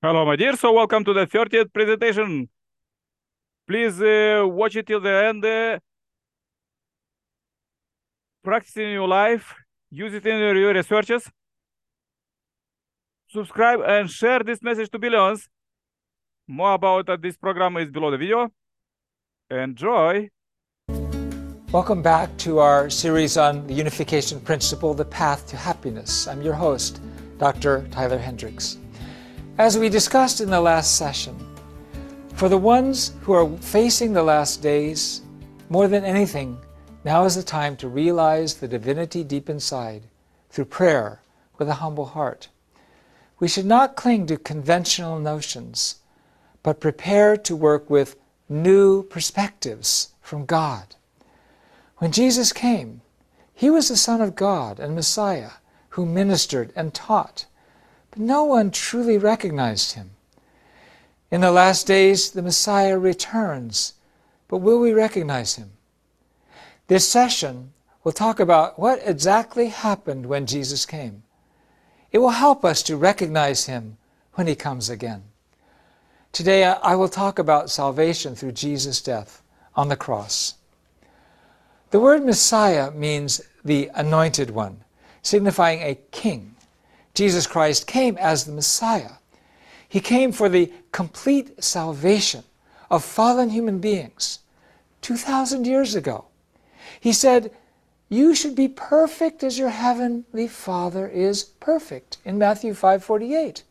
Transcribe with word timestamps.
Hello, 0.00 0.24
my 0.24 0.36
dear. 0.36 0.54
So 0.56 0.72
welcome 0.72 1.02
to 1.02 1.12
the 1.12 1.26
30th 1.26 1.72
presentation. 1.72 2.48
Please 3.66 4.00
uh, 4.00 4.46
watch 4.46 4.76
it 4.76 4.86
till 4.86 5.00
the 5.00 5.10
end. 5.10 5.44
Uh, 5.44 5.80
practice 8.44 8.76
in 8.76 8.90
your 8.90 9.08
life. 9.08 9.56
Use 9.90 10.14
it 10.14 10.24
in 10.24 10.38
your 10.38 10.72
researches. 10.72 11.28
Subscribe 13.32 13.80
and 13.80 14.08
share 14.08 14.38
this 14.38 14.62
message 14.62 14.88
to 14.90 15.00
billions. 15.00 15.48
More 16.46 16.74
about 16.74 17.08
uh, 17.08 17.16
this 17.20 17.36
program 17.36 17.76
is 17.78 17.90
below 17.90 18.12
the 18.12 18.18
video. 18.18 18.50
Enjoy. 19.50 20.28
Welcome 21.72 22.02
back 22.02 22.36
to 22.38 22.60
our 22.60 22.88
series 22.88 23.36
on 23.36 23.66
the 23.66 23.74
unification 23.74 24.40
principle, 24.42 24.94
the 24.94 25.06
path 25.06 25.48
to 25.48 25.56
happiness. 25.56 26.28
I'm 26.28 26.40
your 26.40 26.54
host, 26.54 27.00
Dr. 27.38 27.84
Tyler 27.90 28.18
Hendricks. 28.18 28.78
As 29.58 29.76
we 29.76 29.88
discussed 29.88 30.40
in 30.40 30.50
the 30.50 30.60
last 30.60 30.96
session, 30.96 31.36
for 32.34 32.48
the 32.48 32.56
ones 32.56 33.14
who 33.22 33.32
are 33.32 33.48
facing 33.58 34.12
the 34.12 34.22
last 34.22 34.62
days, 34.62 35.22
more 35.68 35.88
than 35.88 36.04
anything, 36.04 36.56
now 37.04 37.24
is 37.24 37.34
the 37.34 37.42
time 37.42 37.76
to 37.78 37.88
realize 37.88 38.54
the 38.54 38.68
divinity 38.68 39.24
deep 39.24 39.50
inside 39.50 40.04
through 40.48 40.66
prayer 40.66 41.22
with 41.58 41.68
a 41.68 41.74
humble 41.74 42.04
heart. 42.06 42.46
We 43.40 43.48
should 43.48 43.66
not 43.66 43.96
cling 43.96 44.26
to 44.26 44.36
conventional 44.36 45.18
notions, 45.18 45.96
but 46.62 46.78
prepare 46.78 47.36
to 47.38 47.56
work 47.56 47.90
with 47.90 48.14
new 48.48 49.02
perspectives 49.02 50.14
from 50.22 50.46
God. 50.46 50.94
When 51.96 52.12
Jesus 52.12 52.52
came, 52.52 53.00
he 53.52 53.70
was 53.70 53.88
the 53.88 53.96
Son 53.96 54.20
of 54.20 54.36
God 54.36 54.78
and 54.78 54.94
Messiah 54.94 55.50
who 55.90 56.06
ministered 56.06 56.72
and 56.76 56.94
taught, 56.94 57.46
but 58.10 58.18
no 58.20 58.44
one 58.44 58.70
truly 58.70 59.18
recognized 59.18 59.92
him. 59.92 60.10
In 61.30 61.42
the 61.42 61.52
last 61.52 61.86
days, 61.86 62.30
the 62.30 62.42
Messiah 62.42 62.98
returns, 62.98 63.94
but 64.48 64.58
will 64.58 64.80
we 64.80 64.92
recognize 64.92 65.56
him? 65.56 65.72
This 66.86 67.06
session 67.06 67.72
will 68.02 68.12
talk 68.12 68.40
about 68.40 68.78
what 68.78 69.02
exactly 69.04 69.68
happened 69.68 70.26
when 70.26 70.46
Jesus 70.46 70.86
came. 70.86 71.22
It 72.10 72.18
will 72.18 72.30
help 72.30 72.64
us 72.64 72.82
to 72.84 72.96
recognize 72.96 73.66
him 73.66 73.98
when 74.34 74.46
he 74.46 74.54
comes 74.54 74.88
again. 74.88 75.24
Today, 76.32 76.64
I 76.64 76.94
will 76.94 77.08
talk 77.08 77.38
about 77.38 77.70
salvation 77.70 78.34
through 78.34 78.52
Jesus' 78.52 79.02
death 79.02 79.42
on 79.74 79.88
the 79.88 79.96
cross. 79.96 80.54
The 81.90 82.00
word 82.00 82.24
Messiah 82.24 82.90
means 82.90 83.40
the 83.64 83.90
anointed 83.94 84.50
one, 84.50 84.84
signifying 85.22 85.80
a 85.82 85.98
king. 86.10 86.54
Jesus 87.18 87.48
Christ 87.48 87.88
came 87.88 88.16
as 88.18 88.44
the 88.44 88.52
Messiah. 88.52 89.14
He 89.88 89.98
came 89.98 90.30
for 90.30 90.48
the 90.48 90.72
complete 90.92 91.64
salvation 91.64 92.44
of 92.92 93.02
fallen 93.02 93.50
human 93.50 93.80
beings 93.80 94.38
2,000 95.02 95.66
years 95.66 95.96
ago. 95.96 96.26
He 97.00 97.12
said, 97.12 97.50
You 98.08 98.36
should 98.36 98.54
be 98.54 98.68
perfect 98.68 99.42
as 99.42 99.58
your 99.58 99.70
heavenly 99.70 100.46
Father 100.46 101.08
is 101.08 101.42
perfect 101.42 102.18
in 102.24 102.38
Matthew 102.38 102.72
5:48. 102.72 103.64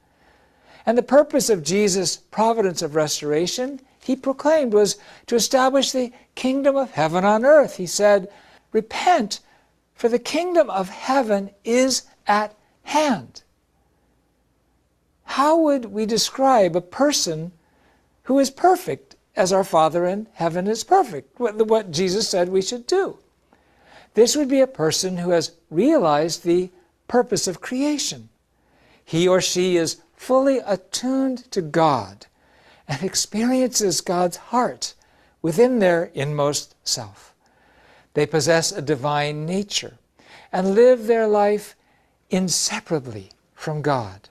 And 0.86 0.98
the 0.98 1.02
purpose 1.02 1.50
of 1.50 1.64
Jesus' 1.64 2.17
providence 2.17 2.82
of 2.82 2.95
restoration, 2.95 3.80
he 4.04 4.17
proclaimed, 4.17 4.73
was 4.73 4.98
to 5.28 5.36
establish 5.36 5.94
the 5.94 6.11
kingdom 6.36 6.76
of 6.76 6.92
heaven 6.92 7.23
on 7.23 7.45
earth. 7.45 7.78
He 7.78 7.88
said, 7.88 8.28
Repent, 8.73 9.39
for 9.95 10.09
the 10.09 10.20
kingdom 10.20 10.70
of 10.70 10.89
heaven 10.89 11.52
is 11.64 12.04
at 12.28 12.54
hand. 12.88 13.43
How 15.23 15.57
would 15.59 15.85
we 15.85 16.05
describe 16.05 16.75
a 16.75 16.81
person 16.81 17.52
who 18.23 18.39
is 18.39 18.49
perfect 18.49 19.16
as 19.35 19.53
our 19.53 19.63
Father 19.63 20.05
in 20.05 20.27
heaven 20.33 20.67
is 20.67 20.83
perfect? 20.83 21.39
What 21.39 21.92
Jesus 21.92 22.30
said 22.30 22.49
we 22.49 22.61
should 22.61 22.87
do. 22.87 23.20
This 24.14 24.36
would 24.36 24.47
be 24.47 24.61
a 24.61 24.67
person 24.67 25.17
who 25.17 25.30
has 25.31 25.52
realized 25.70 26.43
the 26.43 26.71
purpose 27.08 27.47
of 27.47 27.61
creation. 27.61 28.30
He 29.03 29.27
or 29.27 29.42
she 29.42 29.77
is 29.77 30.02
fully 30.15 30.59
attuned 30.59 31.52
to 31.52 31.61
God 31.61 32.26
and 32.87 33.03
experiences 33.03 34.02
God's 34.02 34.37
heart 34.37 34.95
within 35.42 35.80
their 35.80 36.05
inmost 36.14 36.76
self. 36.83 37.36
They 38.14 38.26
possess 38.26 38.71
a 38.71 38.81
divine 38.81 39.45
nature 39.45 39.97
and 40.52 40.73
live 40.73 41.05
their 41.05 41.27
life 41.27 41.76
inseparably 42.30 43.32
from 43.54 43.82
God. 43.82 44.30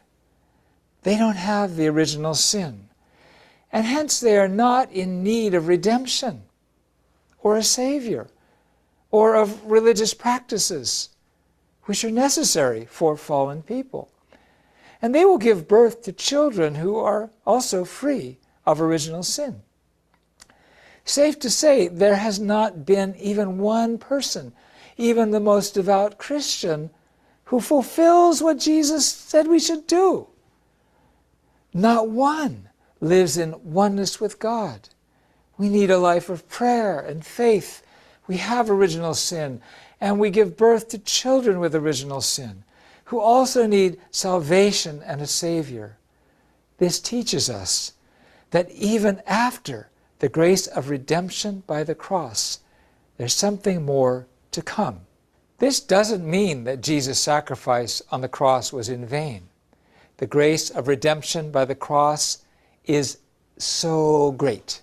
They 1.03 1.17
don't 1.17 1.37
have 1.37 1.77
the 1.77 1.87
original 1.87 2.35
sin, 2.35 2.89
and 3.73 3.87
hence 3.87 4.21
they 4.21 4.37
are 4.37 4.49
not 4.49 4.91
in 4.91 5.23
need 5.23 5.55
of 5.55 5.69
redemption 5.69 6.43
or 7.43 7.57
a 7.57 7.63
Savior 7.63 8.29
or 9.11 9.35
of 9.37 9.65
religious 9.65 10.15
practices 10.15 11.11
which 11.85 12.05
are 12.05 12.11
necessary 12.11 12.85
for 12.85 13.17
fallen 13.17 13.63
people. 13.63 14.11
And 15.01 15.15
they 15.15 15.25
will 15.25 15.39
give 15.39 15.69
birth 15.69 16.03
to 16.03 16.13
children 16.13 16.77
who 16.77 16.97
are 16.97 17.31
also 17.47 17.85
free 17.85 18.39
of 18.65 18.81
original 18.81 19.23
sin. 19.23 19.63
Safe 21.05 21.39
to 21.39 21.51
say, 21.51 21.87
there 21.87 22.17
has 22.17 22.41
not 22.41 22.85
been 22.85 23.15
even 23.17 23.59
one 23.59 23.97
person, 23.97 24.53
even 24.97 25.31
the 25.31 25.39
most 25.39 25.75
devout 25.75 26.19
Christian, 26.19 26.91
who 27.47 27.61
fulfills 27.61 28.43
what 28.43 28.59
Jesus 28.59 29.07
said 29.07 29.47
we 29.47 29.59
should 29.59 29.87
do. 29.87 30.27
Not 31.73 32.09
one 32.09 32.69
lives 33.01 33.37
in 33.37 33.55
oneness 33.63 34.21
with 34.21 34.39
God. 34.39 34.89
We 35.59 35.69
need 35.69 35.91
a 35.91 35.99
life 35.99 36.29
of 36.29 36.49
prayer 36.49 37.01
and 37.01 37.25
faith. 37.25 37.83
We 38.27 38.39
have 38.39 38.71
original 38.71 39.15
sin, 39.15 39.61
and 40.01 40.19
we 40.19 40.31
give 40.31 40.57
birth 40.57 40.89
to 40.89 40.99
children 40.99 41.61
with 41.61 41.75
original 41.75 42.21
sin 42.21 42.65
who 43.07 43.21
also 43.21 43.67
need 43.67 44.01
salvation 44.11 45.01
and 45.05 45.21
a 45.21 45.27
Savior. 45.27 45.97
This 46.79 47.01
teaches 47.01 47.49
us 47.49 47.93
that 48.51 48.71
even 48.71 49.23
after 49.27 49.89
the 50.19 50.29
grace 50.29 50.67
of 50.67 50.91
redemption 50.91 51.63
by 51.67 51.85
the 51.85 51.95
cross, 51.95 52.61
there's 53.17 53.35
something 53.35 53.85
more 53.85 54.27
to 54.51 54.61
come. 54.61 55.06
This 55.59 55.81
doesn't 55.81 56.29
mean 56.29 56.65
that 56.65 56.83
Jesus' 56.83 57.19
sacrifice 57.19 58.03
on 58.11 58.21
the 58.21 58.29
cross 58.29 58.73
was 58.73 58.89
in 58.89 59.07
vain. 59.07 59.49
The 60.19 60.27
grace 60.27 60.71
of 60.71 60.89
redemption 60.89 61.51
by 61.51 61.65
the 61.65 61.75
cross 61.75 62.39
is 62.85 63.19
so 63.57 64.33
great. 64.33 64.83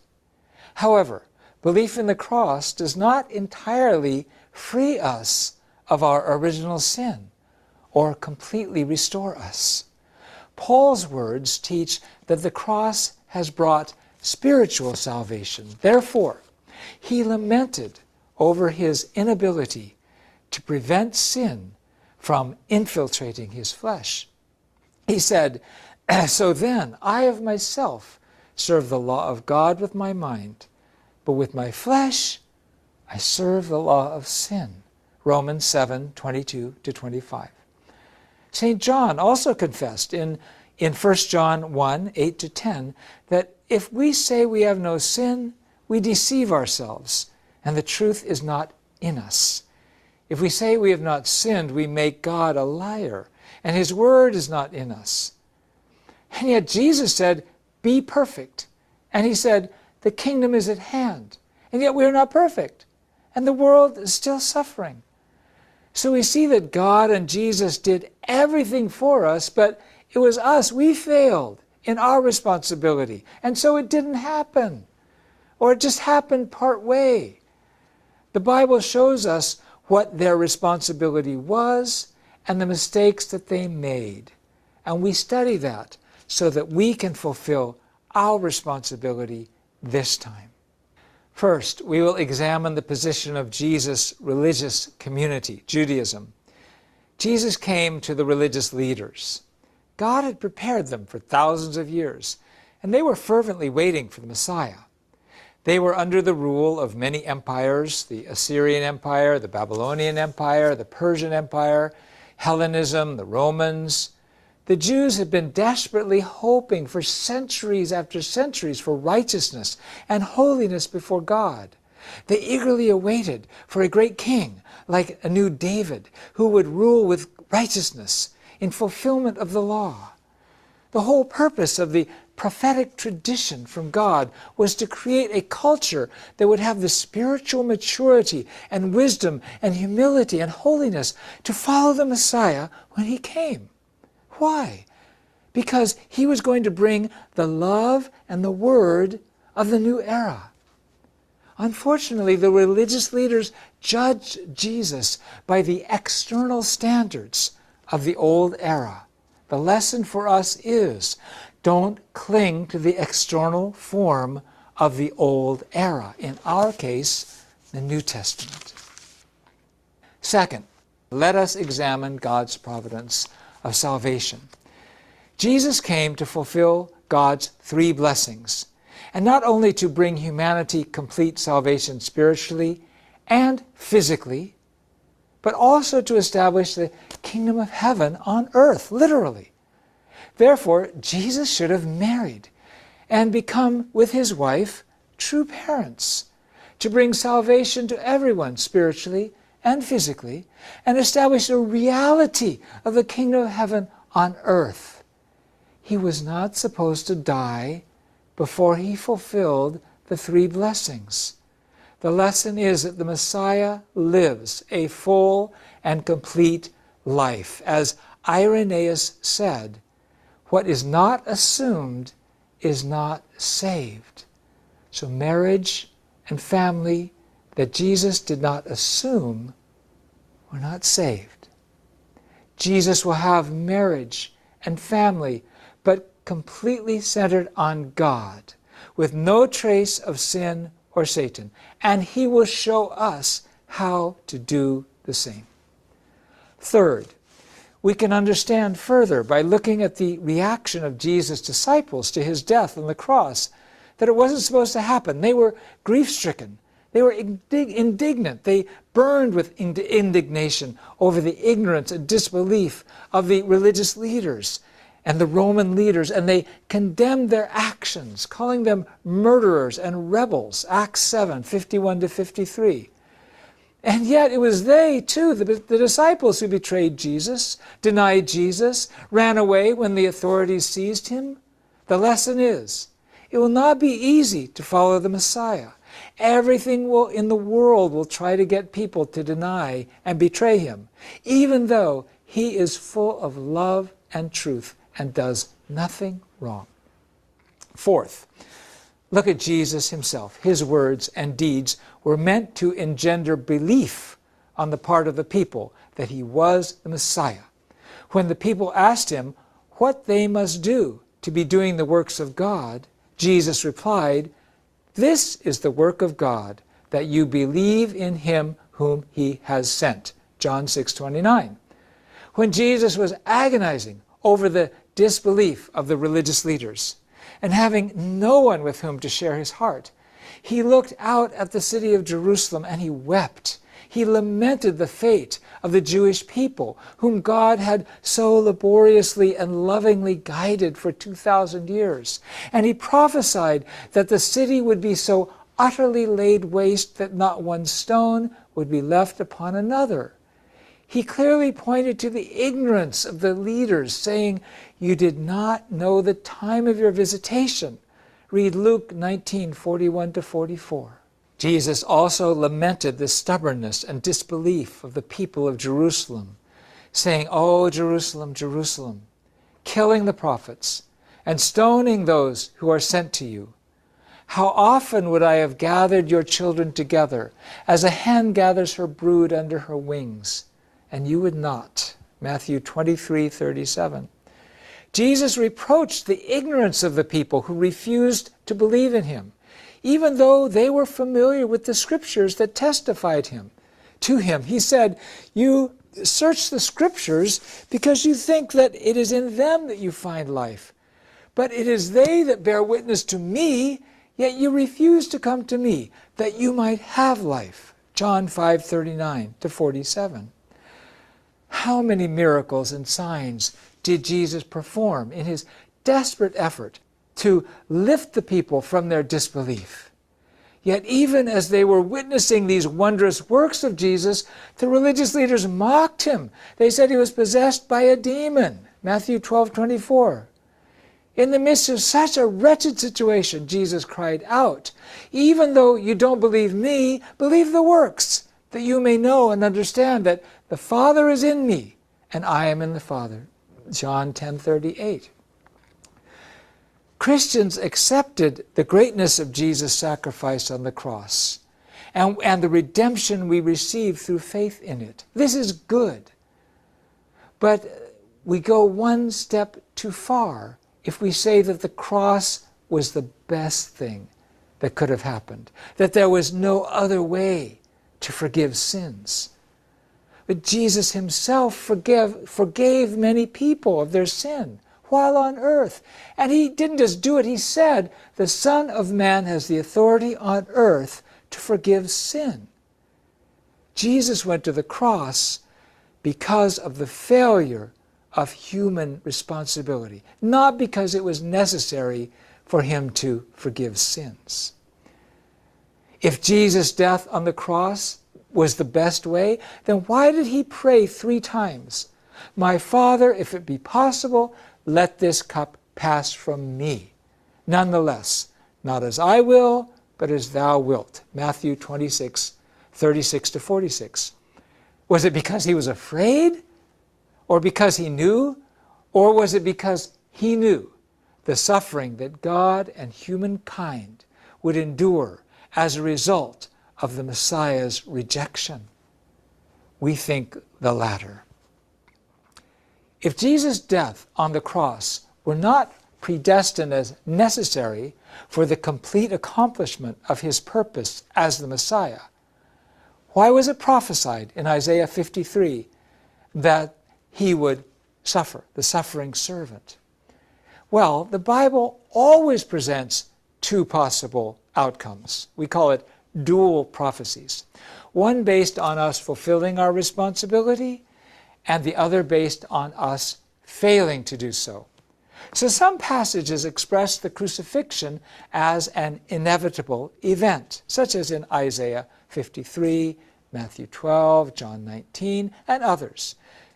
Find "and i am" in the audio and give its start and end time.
442.14-442.62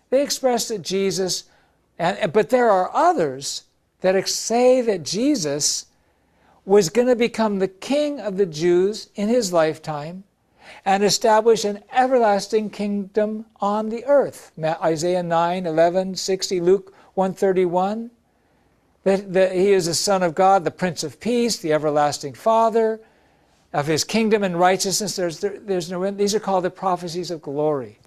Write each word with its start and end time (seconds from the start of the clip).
They 0.10 0.22
express 0.22 0.68
that 0.68 0.84
Jesus, 0.84 1.46
and, 1.98 2.32
but 2.32 2.50
there 2.50 2.70
are 2.70 2.92
others 2.94 3.64
that 4.02 4.28
say 4.28 4.82
that 4.82 5.04
Jesus 5.04 5.88
was 6.68 6.90
going 6.90 7.08
to 7.08 7.16
become 7.16 7.60
the 7.60 7.68
king 7.70 8.20
of 8.20 8.36
the 8.36 8.46
Jews 8.46 9.10
in 9.16 9.30
his 9.30 9.54
lifetime 9.54 10.26
and 10.84 11.02
establish 11.02 11.64
an 11.64 11.82
everlasting 11.94 12.70
kingdom 12.70 13.46
on 13.62 13.88
the 13.88 14.04
earth. 14.04 14.52
Isaiah 14.62 15.24
9, 15.24 15.66
11, 15.66 16.16
60, 16.16 16.60
Luke 16.60 16.94
131. 17.14 18.12
That, 19.06 19.32
that 19.32 19.54
he 19.54 19.72
is 19.72 19.86
the 19.86 19.94
Son 19.94 20.22
of 20.22 20.36
God, 20.36 20.66
the 20.66 20.72
Prince 20.72 21.06
of 21.06 21.22
Peace, 21.22 21.56
the 21.56 21.72
everlasting 21.72 22.34
Father 22.34 23.00
of 23.72 23.88
his 23.88 24.04
kingdom 24.04 24.44
and 24.44 24.60
righteousness. 24.60 25.16
There's, 25.16 25.40
there, 25.40 25.58
there's 25.60 25.90
no 25.90 26.12
These 26.12 26.36
are 26.36 26.42
called 26.42 26.66
the 26.66 26.70
prophecies 26.70 27.32
of 27.32 27.42
glory. 27.42 28.00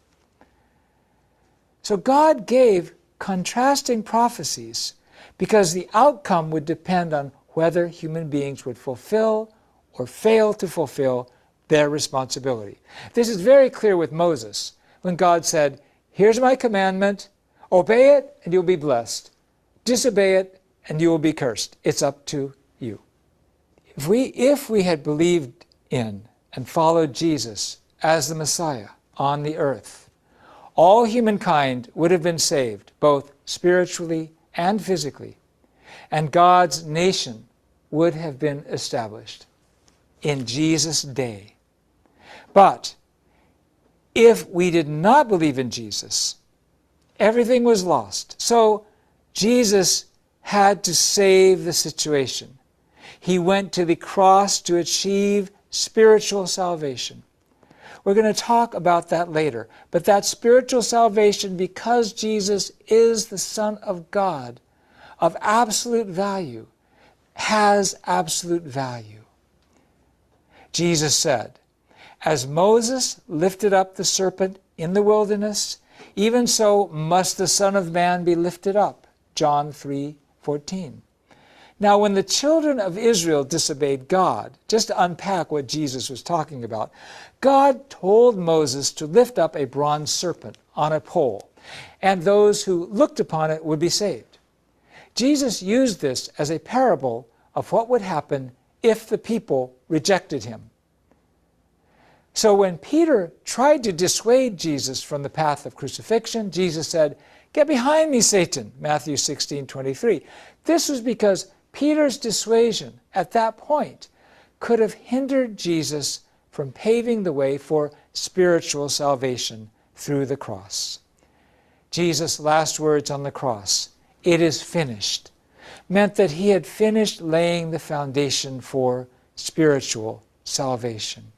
So 1.80 1.96
God 1.96 2.46
gave 2.46 2.92
contrasting 3.18 4.02
prophecies 4.02 4.92
because 5.38 5.72
the 5.72 5.88
outcome 5.94 6.50
would 6.50 6.66
depend 6.66 7.14
on 7.14 7.32
whether 7.60 7.88
human 7.88 8.26
beings 8.30 8.64
would 8.64 8.78
fulfill 8.78 9.52
or 9.92 10.06
fail 10.06 10.54
to 10.54 10.66
fulfill 10.66 11.30
their 11.68 11.90
responsibility. 11.90 12.78
This 13.12 13.28
is 13.28 13.42
very 13.42 13.68
clear 13.68 13.98
with 13.98 14.12
Moses 14.12 14.72
when 15.02 15.14
God 15.14 15.44
said, 15.44 15.78
Here's 16.10 16.40
my 16.40 16.56
commandment, 16.56 17.28
obey 17.70 18.16
it 18.16 18.34
and 18.42 18.54
you'll 18.54 18.62
be 18.62 18.76
blessed. 18.76 19.30
Disobey 19.84 20.36
it 20.36 20.62
and 20.88 21.02
you 21.02 21.10
will 21.10 21.18
be 21.18 21.34
cursed. 21.34 21.76
It's 21.84 22.00
up 22.00 22.24
to 22.32 22.54
you. 22.78 23.02
If 23.94 24.08
we, 24.08 24.28
if 24.28 24.70
we 24.70 24.84
had 24.84 25.02
believed 25.02 25.66
in 25.90 26.28
and 26.54 26.66
followed 26.66 27.12
Jesus 27.12 27.76
as 28.02 28.30
the 28.30 28.34
Messiah 28.34 28.88
on 29.18 29.42
the 29.42 29.58
earth, 29.58 30.08
all 30.76 31.04
humankind 31.04 31.90
would 31.94 32.10
have 32.10 32.22
been 32.22 32.38
saved, 32.38 32.92
both 33.00 33.32
spiritually 33.44 34.32
and 34.54 34.82
physically, 34.82 35.36
and 36.10 36.32
God's 36.32 36.86
nation 36.86 37.48
would 37.90 38.14
have 38.14 38.38
been 38.38 38.64
established 38.68 39.46
in 40.22 40.46
Jesus' 40.46 41.02
day. 41.02 41.54
But 42.52 42.94
if 44.14 44.48
we 44.48 44.70
did 44.70 44.88
not 44.88 45.28
believe 45.28 45.58
in 45.58 45.70
Jesus, 45.70 46.36
everything 47.18 47.64
was 47.64 47.84
lost. 47.84 48.40
So 48.40 48.86
Jesus 49.32 50.06
had 50.42 50.82
to 50.84 50.94
save 50.94 51.64
the 51.64 51.72
situation. 51.72 52.58
He 53.18 53.38
went 53.38 53.72
to 53.72 53.84
the 53.84 53.96
cross 53.96 54.60
to 54.62 54.76
achieve 54.76 55.50
spiritual 55.70 56.46
salvation. 56.46 57.22
We're 58.02 58.14
going 58.14 58.32
to 58.32 58.40
talk 58.40 58.74
about 58.74 59.10
that 59.10 59.30
later. 59.30 59.68
But 59.90 60.04
that 60.06 60.24
spiritual 60.24 60.82
salvation, 60.82 61.56
because 61.56 62.12
Jesus 62.12 62.72
is 62.88 63.26
the 63.26 63.38
Son 63.38 63.76
of 63.78 64.10
God, 64.10 64.60
of 65.18 65.36
absolute 65.40 66.06
value, 66.06 66.66
has 67.40 67.96
absolute 68.04 68.62
value. 68.62 69.24
Jesus 70.72 71.16
said, 71.16 71.58
as 72.22 72.46
Moses 72.46 73.20
lifted 73.28 73.72
up 73.72 73.96
the 73.96 74.04
serpent 74.04 74.58
in 74.76 74.92
the 74.92 75.02
wilderness, 75.02 75.78
even 76.16 76.46
so 76.46 76.88
must 76.88 77.38
the 77.38 77.48
Son 77.48 77.74
of 77.74 77.92
Man 77.92 78.24
be 78.24 78.34
lifted 78.34 78.76
up. 78.76 79.06
John 79.34 79.72
3:14. 79.72 81.00
Now, 81.82 81.98
when 81.98 82.12
the 82.12 82.22
children 82.22 82.78
of 82.78 82.98
Israel 82.98 83.42
disobeyed 83.42 84.06
God, 84.06 84.58
just 84.68 84.88
to 84.88 85.02
unpack 85.02 85.50
what 85.50 85.66
Jesus 85.66 86.10
was 86.10 86.22
talking 86.22 86.62
about, 86.62 86.90
God 87.40 87.88
told 87.88 88.36
Moses 88.36 88.92
to 88.92 89.06
lift 89.06 89.38
up 89.38 89.56
a 89.56 89.64
bronze 89.64 90.10
serpent 90.10 90.58
on 90.76 90.92
a 90.92 91.00
pole, 91.00 91.48
and 92.02 92.22
those 92.22 92.64
who 92.64 92.84
looked 92.86 93.18
upon 93.18 93.50
it 93.50 93.64
would 93.64 93.78
be 93.78 93.88
saved. 93.88 94.36
Jesus 95.14 95.62
used 95.62 96.02
this 96.02 96.28
as 96.36 96.50
a 96.50 96.58
parable 96.58 97.26
of 97.54 97.72
what 97.72 97.88
would 97.88 98.02
happen 98.02 98.52
if 98.82 99.08
the 99.08 99.18
people 99.18 99.74
rejected 99.88 100.44
him. 100.44 100.70
So 102.32 102.54
when 102.54 102.78
Peter 102.78 103.32
tried 103.44 103.82
to 103.84 103.92
dissuade 103.92 104.56
Jesus 104.56 105.02
from 105.02 105.22
the 105.22 105.30
path 105.30 105.66
of 105.66 105.74
crucifixion, 105.74 106.50
Jesus 106.50 106.88
said, 106.88 107.18
Get 107.52 107.66
behind 107.66 108.10
me, 108.12 108.20
Satan, 108.20 108.72
Matthew 108.78 109.16
16 109.16 109.66
23. 109.66 110.24
This 110.64 110.88
was 110.88 111.00
because 111.00 111.50
Peter's 111.72 112.18
dissuasion 112.18 113.00
at 113.14 113.32
that 113.32 113.56
point 113.56 114.08
could 114.60 114.78
have 114.78 114.94
hindered 114.94 115.56
Jesus 115.56 116.20
from 116.50 116.72
paving 116.72 117.22
the 117.22 117.32
way 117.32 117.58
for 117.58 117.92
spiritual 118.12 118.88
salvation 118.88 119.70
through 119.94 120.26
the 120.26 120.36
cross. 120.36 121.00
Jesus' 121.90 122.38
last 122.38 122.78
words 122.78 123.10
on 123.10 123.24
the 123.24 123.30
cross, 123.30 123.90
it 124.22 124.40
is 124.40 124.62
finished, 124.62 125.29
meant 125.90 126.14
that 126.14 126.30
he 126.30 126.50
had 126.50 126.66
finished 126.66 127.20
laying 127.20 127.70
the 127.72 127.78
foundation 127.78 128.60
for 128.60 129.08
spiritual 129.34 130.22
salvation. 130.44 131.32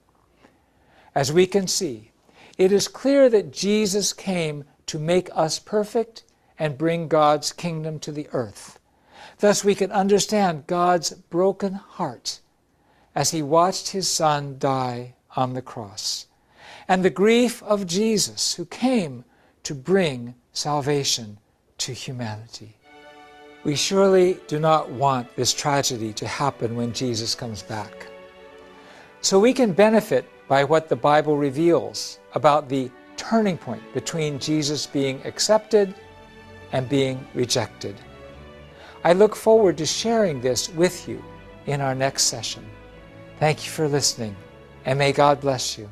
As 1.14 1.32
we 1.32 1.46
can 1.46 1.66
see, 1.66 2.12
it 2.58 2.70
is 2.70 2.86
clear 2.86 3.30
that 3.30 3.50
Jesus 3.50 4.12
came 4.12 4.64
to 4.86 4.98
make 4.98 5.30
us 5.34 5.58
perfect 5.58 6.24
and 6.58 6.76
bring 6.76 7.08
God's 7.08 7.50
kingdom 7.50 7.98
to 8.00 8.12
the 8.12 8.28
earth. 8.32 8.78
Thus, 9.38 9.64
we 9.64 9.74
can 9.74 9.90
understand 9.90 10.66
God's 10.66 11.10
broken 11.10 11.72
heart 11.72 12.40
as 13.14 13.30
he 13.30 13.42
watched 13.42 13.88
his 13.88 14.06
son 14.06 14.56
die 14.58 15.14
on 15.34 15.54
the 15.54 15.62
cross, 15.62 16.26
and 16.86 17.02
the 17.02 17.10
grief 17.10 17.62
of 17.62 17.86
Jesus, 17.86 18.54
who 18.54 18.66
came 18.66 19.24
to 19.62 19.74
bring 19.74 20.34
salvation 20.52 21.38
to 21.78 21.92
humanity. 21.92 22.76
We 23.64 23.76
surely 23.76 24.40
do 24.48 24.58
not 24.58 24.90
want 24.90 25.34
this 25.36 25.52
tragedy 25.54 26.12
to 26.14 26.26
happen 26.26 26.74
when 26.74 26.92
Jesus 26.92 27.34
comes 27.34 27.62
back. 27.62 28.08
So 29.20 29.38
we 29.38 29.52
can 29.52 29.72
benefit 29.72 30.28
by 30.48 30.64
what 30.64 30.88
the 30.88 30.96
Bible 30.96 31.36
reveals 31.36 32.18
about 32.34 32.68
the 32.68 32.90
turning 33.16 33.56
point 33.56 33.82
between 33.94 34.40
Jesus 34.40 34.86
being 34.86 35.24
accepted 35.24 35.94
and 36.72 36.88
being 36.88 37.24
rejected. 37.34 37.94
I 39.04 39.12
look 39.12 39.36
forward 39.36 39.78
to 39.78 39.86
sharing 39.86 40.40
this 40.40 40.68
with 40.70 41.08
you 41.08 41.22
in 41.66 41.80
our 41.80 41.94
next 41.94 42.24
session. 42.24 42.64
Thank 43.38 43.64
you 43.64 43.70
for 43.70 43.86
listening, 43.86 44.34
and 44.84 44.98
may 44.98 45.12
God 45.12 45.40
bless 45.40 45.78
you. 45.78 45.88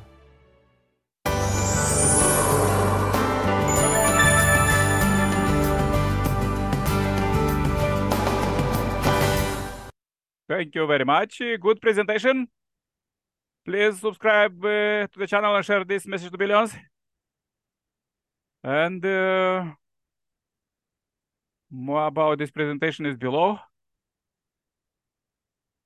Thank 10.61 10.75
you 10.75 10.85
very 10.85 11.05
much. 11.05 11.39
Good 11.39 11.81
presentation. 11.81 12.47
Please 13.65 13.99
subscribe 13.99 14.63
uh, 14.63 15.07
to 15.07 15.17
the 15.17 15.25
channel 15.25 15.55
and 15.55 15.65
share 15.65 15.83
this 15.83 16.05
message 16.05 16.31
to 16.31 16.37
billions. 16.37 16.75
And 18.63 19.03
uh, 19.03 19.65
more 21.71 22.05
about 22.05 22.37
this 22.37 22.51
presentation 22.51 23.07
is 23.07 23.17
below. 23.17 23.57